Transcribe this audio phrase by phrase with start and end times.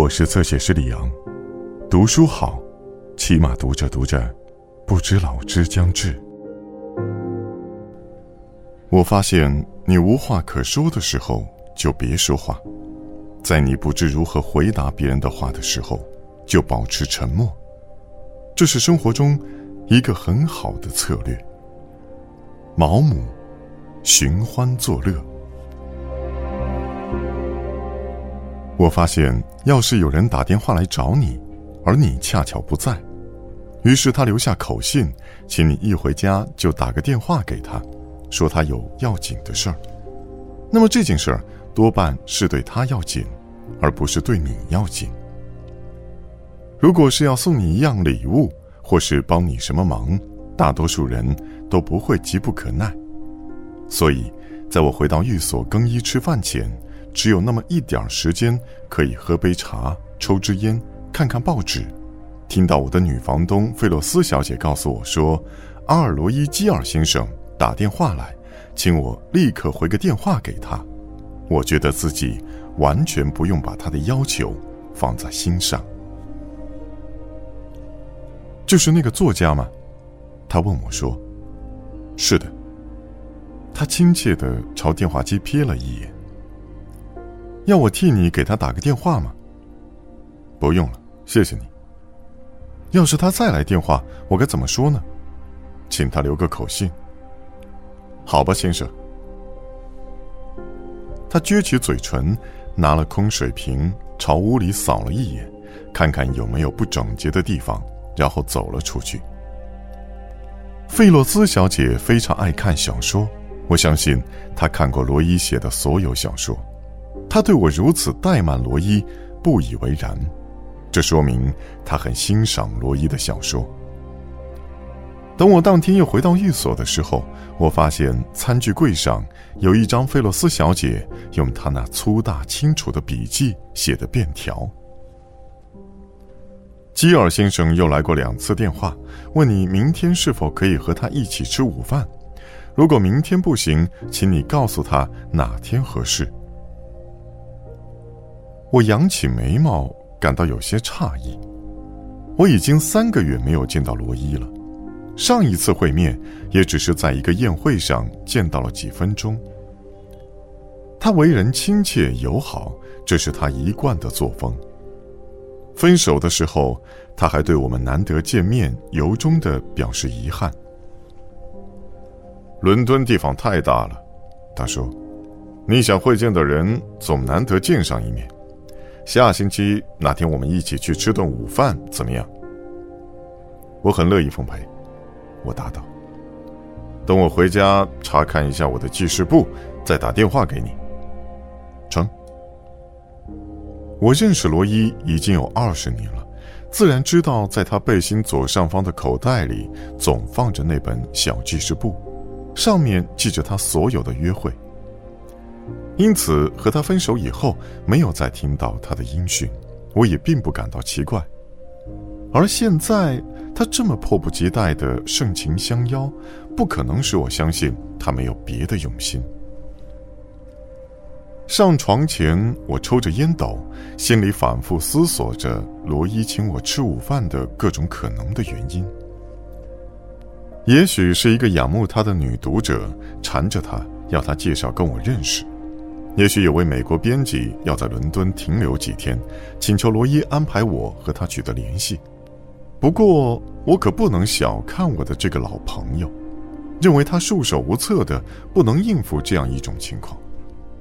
[0.00, 1.10] 我是侧写师李阳，
[1.90, 2.58] 读书好，
[3.18, 4.34] 起码读着读着，
[4.86, 6.18] 不知老之将至。
[8.88, 11.46] 我发现你无话可说的时候，
[11.76, 12.54] 就别说话；
[13.44, 16.00] 在你不知如何回答别人的话的时候，
[16.46, 17.52] 就保持沉默。
[18.56, 19.38] 这是生活中
[19.86, 21.38] 一个很好的策略。
[22.74, 23.16] 毛姆，
[24.02, 25.22] 寻欢作乐。
[28.80, 29.30] 我发现，
[29.66, 31.38] 要是有人打电话来找你，
[31.84, 32.98] 而你恰巧不在，
[33.82, 35.12] 于是他留下口信，
[35.46, 37.78] 请你一回家就打个电话给他，
[38.30, 39.76] 说他有要紧的事儿。
[40.72, 41.44] 那么这件事儿
[41.74, 43.22] 多半是对他要紧，
[43.82, 45.10] 而不是对你要紧。
[46.78, 48.50] 如果是要送你一样礼物，
[48.82, 50.18] 或是帮你什么忙，
[50.56, 51.36] 大多数人
[51.68, 52.90] 都不会急不可耐。
[53.90, 54.32] 所以，
[54.70, 56.66] 在我回到寓所更衣吃饭前。
[57.12, 58.58] 只有那么一点时间，
[58.88, 60.80] 可以喝杯茶、抽支烟、
[61.12, 61.84] 看看报纸，
[62.48, 65.42] 听到我的女房东费洛斯小姐告诉我说，
[65.86, 67.26] 阿尔罗伊基尔先生
[67.58, 68.34] 打电话来，
[68.74, 70.82] 请我立刻回个电话给他。
[71.48, 72.42] 我觉得自己
[72.78, 74.54] 完全不用把他的要求
[74.94, 75.84] 放在心上。
[78.64, 79.68] 就是那个作家吗？
[80.48, 81.18] 他问我说
[82.16, 82.46] ：“是的。”
[83.74, 86.12] 他亲切的朝电话机瞥了一眼。
[87.66, 89.32] 要我替你给他打个电话吗？
[90.58, 91.62] 不用了，谢谢你。
[92.90, 95.02] 要是他再来电话，我该怎么说呢？
[95.88, 96.90] 请他留个口信。
[98.26, 98.88] 好吧，先生。
[101.28, 102.36] 他撅起嘴唇，
[102.74, 105.48] 拿了空水瓶，朝屋里扫了一眼，
[105.92, 107.80] 看看有没有不整洁的地方，
[108.16, 109.20] 然后走了出去。
[110.88, 113.28] 费洛斯小姐非常爱看小说，
[113.68, 114.20] 我相信
[114.56, 116.58] 她看过罗伊写的所有小说。
[117.28, 119.04] 他对我如此怠慢罗伊，
[119.42, 120.18] 不以为然，
[120.90, 121.52] 这说明
[121.84, 123.68] 他很欣赏罗伊的小说。
[125.36, 127.24] 等我当天又回到寓所的时候，
[127.58, 129.24] 我发现餐具柜上
[129.58, 134.68] 有一张费洛斯小姐用她那粗大清楚的笔记写的便条。
[136.92, 138.94] 基尔先生又来过两次电话，
[139.34, 142.06] 问你明天是否可以和他一起吃午饭。
[142.74, 146.30] 如果明天不行，请你告诉他哪天合适。
[148.72, 151.38] 我扬起眉毛，感到有些诧异。
[152.36, 154.48] 我已经三个月没有见到罗伊了，
[155.16, 156.18] 上一次会面
[156.50, 159.38] 也只是在一个宴会上见到了几分钟。
[161.00, 162.72] 他为人亲切友好，
[163.04, 164.54] 这是他一贯的作风。
[165.74, 166.80] 分手的时候，
[167.16, 170.50] 他还对我们难得见面由衷的表示遗憾。
[172.60, 174.00] 伦敦地方太大了，
[174.54, 174.88] 他说
[175.66, 178.28] ：“你想会见的人总难得见上一面。”
[179.04, 182.28] 下星期哪天我们一起去吃顿午饭怎么样？
[183.82, 184.58] 我很乐意奉陪，
[185.44, 185.82] 我答道。
[187.06, 189.48] 等我回家查看一下我的记事簿，
[189.84, 190.70] 再打电话给你。
[191.88, 192.08] 成。
[194.00, 196.24] 我认识罗伊已经有二十年了，
[196.70, 199.68] 自然知道在他背心左上方的口袋里
[199.98, 201.96] 总放着那本小记事簿，
[202.54, 204.52] 上面记着他所有的约会。
[206.00, 209.46] 因此，和他分手以后，没有再听到他的音讯，
[209.94, 211.22] 我也并不感到奇怪。
[212.32, 213.22] 而现在，
[213.54, 216.10] 他这么迫不及待的盛情相邀，
[216.56, 219.22] 不可能使我相信他没有别的用心。
[221.46, 223.58] 上床前，我抽着烟斗，
[223.98, 228.86] 心里反复思索着罗伊请我吃午饭的各种可能的原因。
[230.64, 232.90] 也许是一个仰慕他的女读者
[233.20, 235.44] 缠着他，要他介绍跟我认识。
[236.16, 239.18] 也许有位美国编辑要在伦敦停留几天，
[239.58, 241.98] 请求罗伊安排我和他取得联系。
[242.80, 246.10] 不过，我可不能小看我的这个老朋友，
[246.80, 248.22] 认为他束手无策的，
[248.52, 250.18] 不能应付这样一种情况。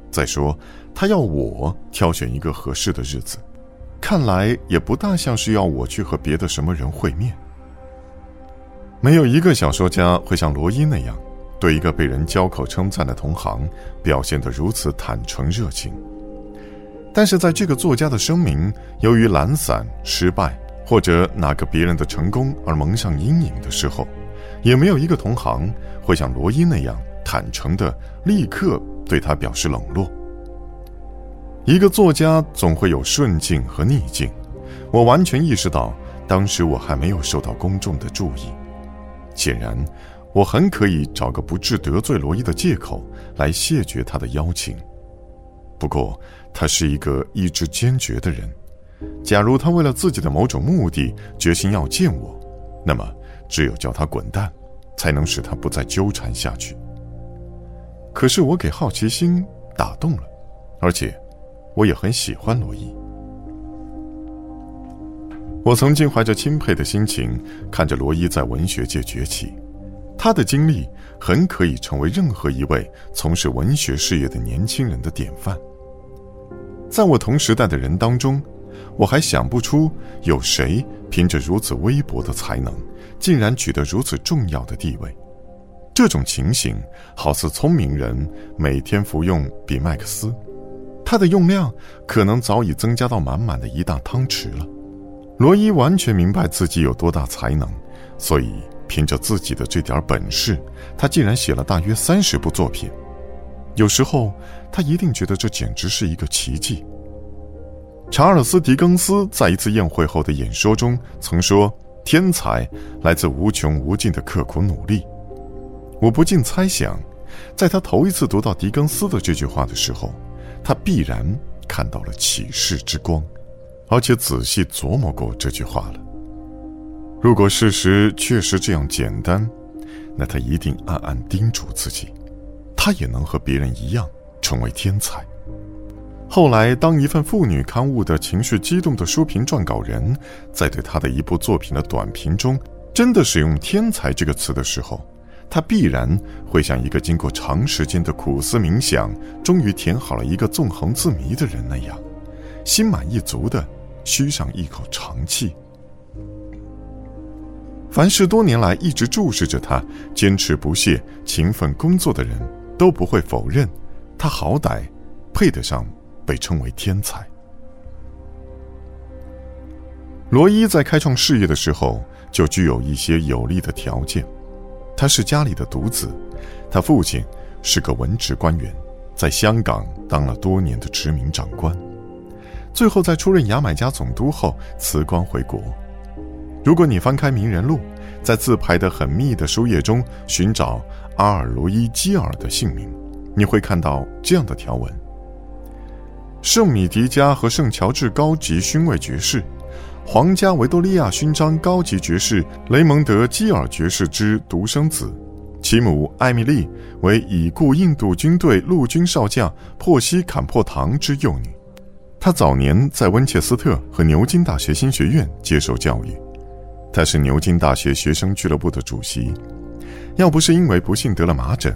[0.09, 0.57] 再说，
[0.95, 3.37] 他要我挑选一个合适的日子，
[4.01, 7.31] 看来也不大像是要我去和别的什么人会面。
[8.99, 11.15] 没有一个小说家会像罗伊那样。
[11.59, 13.67] 对一个被人交口称赞的同行
[14.01, 15.91] 表现得如此坦诚热情，
[17.13, 24.07] 但是在这个作家的声明由于懒散、失败或者哪个别人的成功而蒙上阴影的时候，
[24.61, 25.69] 也没有一个同行
[26.01, 30.09] 会像罗伊那样坦诚地立刻对他表示冷落。
[31.65, 34.31] 一个作家总会有顺境和逆境，
[34.91, 35.93] 我完全意识到，
[36.25, 38.49] 当时我还没有受到公众的注意，
[39.35, 39.77] 显然。
[40.33, 43.03] 我很可以找个不致得罪罗伊的借口
[43.37, 44.77] 来谢绝他的邀请，
[45.79, 46.19] 不过
[46.53, 48.49] 他是一个意志坚决的人，
[49.23, 52.39] 假如他为了自己的某种目的决心要见我，
[52.85, 53.03] 那么
[53.47, 54.51] 只有叫他滚蛋，
[54.97, 56.77] 才能使他不再纠缠下去。
[58.13, 59.43] 可是我给好奇心
[59.75, 60.23] 打动了，
[60.79, 61.19] 而且
[61.75, 62.93] 我也很喜欢罗伊。
[65.65, 67.37] 我曾经怀着钦佩的心情
[67.71, 69.53] 看着罗伊在文学界崛起，
[70.21, 70.85] 他的经历
[71.17, 75.57] 很可以成为任何一位从事文学事业的年轻人的典范。
[76.89, 78.41] 在我同时代的人当中，
[78.97, 79.89] 我还想不出
[80.23, 82.73] 有谁凭着如此微薄的才能，
[83.17, 85.15] 竟然取得如此重要的地位。
[85.93, 86.75] 这种情形
[87.15, 90.35] 好似聪明人每天服用比麦克斯，
[91.05, 91.73] 它的用量
[92.05, 94.67] 可能早已增加到满满的一大汤匙了。
[95.37, 97.69] 罗伊完全明白自己有多大才能，
[98.17, 98.53] 所以
[98.89, 100.59] 凭着自己的这点本事，
[100.97, 102.89] 他竟然写了大约三十部作品。
[103.75, 104.33] 有时候，
[104.71, 106.83] 他一定觉得这简直是一个奇迹。
[108.11, 111.71] 查尔斯·狄更斯在一次宴会后的演说中曾说
[112.03, 112.67] ：“天才
[113.03, 115.05] 来自无穷无尽的刻苦努力。”
[116.01, 116.99] 我不禁猜想，
[117.55, 120.11] 在他头一次读到狄更斯的这句话的时候，
[120.63, 121.23] 他必然
[121.67, 123.23] 看到了启示之光，
[123.87, 126.08] 而且仔细琢磨过这句话了。
[127.21, 129.47] 如果事实确实这样简单，
[130.15, 132.13] 那他一定暗暗叮嘱自己。
[132.77, 134.07] 他也能和别人一样
[134.41, 135.21] 成为天才。
[136.29, 140.17] 后来，当一份妇女刊物的情绪激动的书评撰稿人
[140.53, 142.57] 在对他的一部作品的短评中
[142.93, 145.05] 真的使用“天才”这个词的时候，
[145.49, 146.17] 他必然
[146.47, 149.13] 会像一个经过长时间的苦思冥想，
[149.43, 151.99] 终于填好了一个纵横字谜的人那样，
[152.63, 153.67] 心满意足的
[154.05, 155.53] 吁上一口长气。
[157.91, 159.83] 凡是多年来一直注视着他、
[160.15, 162.37] 坚持不懈、勤奋工作的人。
[162.79, 163.67] 都不会否认，
[164.17, 164.83] 他好歹
[165.33, 165.85] 配得上
[166.25, 167.27] 被称为天才。
[170.29, 172.01] 罗伊在开创事业的时候
[172.31, 174.25] 就具有一些有利的条件，
[174.95, 176.07] 他是家里的独子，
[176.71, 177.21] 他父亲
[177.61, 178.73] 是个文职官员，
[179.13, 181.77] 在香港当了多年的殖民长官，
[182.73, 185.61] 最后在出任牙买加总督后辞官回国。
[186.63, 187.79] 如果你翻开名人录，
[188.21, 190.81] 在字排得很密的书页中寻找。
[191.15, 192.89] 阿尔罗伊基尔的姓名，
[193.35, 194.89] 你会看到这样的条文：
[196.41, 199.43] 圣米迪加和圣乔治高级勋位爵士，
[200.05, 205.13] 皇家维多利亚勋章高级爵士雷蒙德基尔爵士之独生子，
[205.61, 206.69] 其母艾米丽
[207.01, 211.49] 为已故印度军队陆军少将珀西坎珀唐之幼女。
[212.17, 216.17] 他早年在温切斯特和牛津大学新学院接受教育，
[216.91, 219.33] 他是牛津大学学生俱乐部的主席。
[220.15, 221.73] 要不是因为不幸得了麻疹，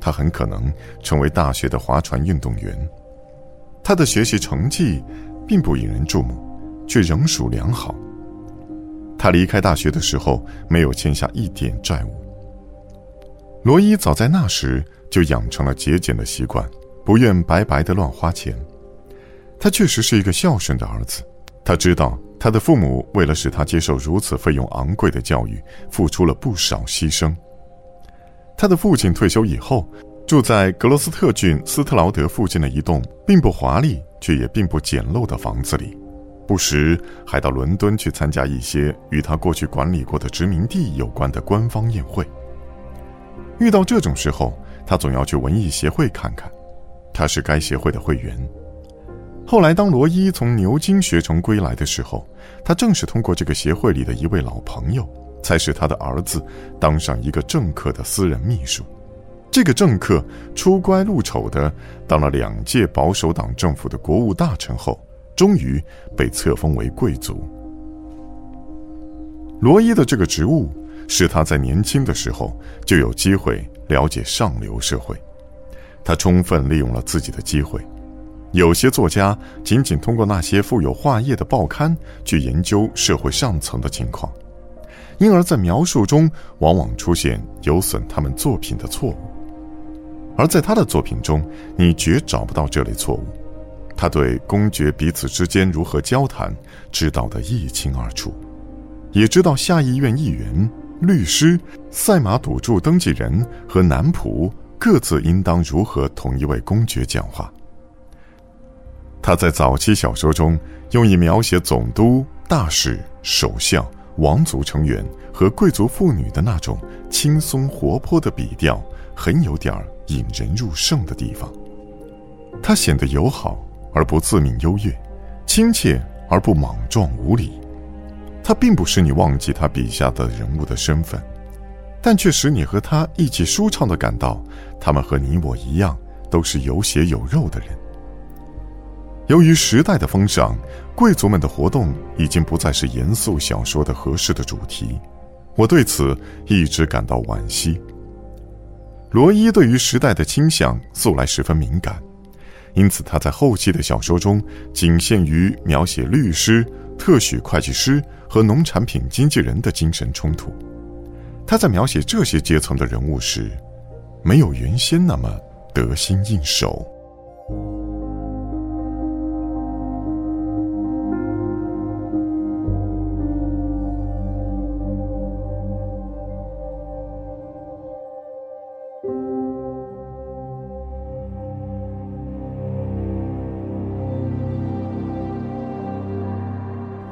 [0.00, 0.72] 他很可能
[1.02, 2.76] 成为大学的划船运动员。
[3.84, 5.02] 他的学习成绩
[5.46, 6.34] 并不引人注目，
[6.88, 7.94] 却仍属良好。
[9.18, 12.14] 他离开大学的时候没有欠下一点债务。
[13.62, 16.68] 罗伊早在那时就养成了节俭的习惯，
[17.04, 18.56] 不愿白白的乱花钱。
[19.58, 21.22] 他确实是一个孝顺的儿子。
[21.64, 25.60] 他知道他的父母为了使他接受如此费用昂贵的教育，
[25.90, 27.34] 付出了不少牺牲。
[28.56, 29.84] 他的父亲退休以后，
[30.28, 35.98] 住在格罗斯特郡斯特劳德附近的一栋并不华丽却也并不简陋的房子里，
[36.46, 42.24] 不时还到伦敦去参加一些与他过去管理过的殖民地有关的官方宴会。
[43.58, 46.48] 遇到这种时候，他总要去文艺协会看看，
[47.12, 48.38] 他是该协会的会员。
[49.46, 52.26] 后来，当罗伊从牛津学成归来的时候，
[52.64, 55.08] 他正是通过这个协会里的一位老朋友。
[55.42, 56.44] 才使他的儿子
[56.80, 58.82] 当上一个政客的私人秘书。
[59.48, 60.24] 这个政客
[60.56, 61.72] 出乖入丑的
[62.08, 65.00] 当了两届保守党政府的国务大臣后，
[65.36, 65.80] 终于
[66.16, 67.48] 被册封为贵族。
[69.60, 70.68] 罗伊的这个职务
[71.06, 75.16] 使他在年轻的时候就有机会了解上流社会。
[76.02, 77.80] 他充分利用了自己的机会。
[78.52, 84.32] 有些作家仅仅通过那些富有画页的报刊去研究社会上层的情况。
[85.18, 89.16] 因而，在描述中往往出现有损他们作品的错误，
[90.36, 91.42] 而在他的作品中，
[91.76, 93.24] 你绝找不到这类错误。
[93.96, 96.54] 他对公爵彼此之间如何交谈，
[96.92, 98.34] 知道的一清二楚，
[99.12, 101.58] 也知道下议院议员、律师、
[101.90, 107.50] 赛马赌注登记人和男仆各自应当如何同一位公爵讲话。
[109.26, 110.56] 他在早期小说中
[110.92, 113.84] 用以描写总督、大使、首相。
[114.18, 115.04] 王族成员
[115.34, 116.78] 和贵族妇女的那种
[117.10, 118.80] 轻松活泼的笔调，
[119.16, 119.74] 很有点
[120.06, 121.52] 引人入胜的地方。
[122.62, 123.58] 他显得友好
[123.92, 124.96] 而不自命优越，
[125.44, 127.60] 亲切而不莽撞无礼。
[128.44, 131.20] 他并不使你忘记他笔下的人物的身份，
[132.00, 134.40] 但却使你和他一起舒畅地感到，
[134.80, 135.98] 他们和你我一样，
[136.30, 137.70] 都是有血有肉的人。
[139.28, 140.56] 由于时代的风尚，
[140.94, 145.00] 贵族们的活动已经不再是严肃小说的合适的主题，
[145.56, 146.16] 我对此
[146.46, 147.80] 一直感到惋惜。
[149.10, 152.00] 罗伊对于时代的倾向素来十分敏感，
[152.74, 154.40] 因此他在后期的小说中
[154.72, 156.64] 仅限于描写律师、
[156.96, 160.52] 特许会计师和农产品经纪人的精神冲突。
[161.44, 163.50] 他在描写这些阶层的人物时，
[164.22, 165.28] 没有原先那么
[165.74, 166.86] 得心应手。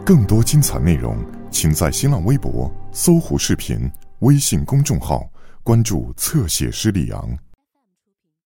[0.07, 1.17] 更多精彩内容，
[1.51, 5.27] 请在新浪微博搜狐视频、微信公众号
[5.63, 7.35] 关注“侧写师李昂”。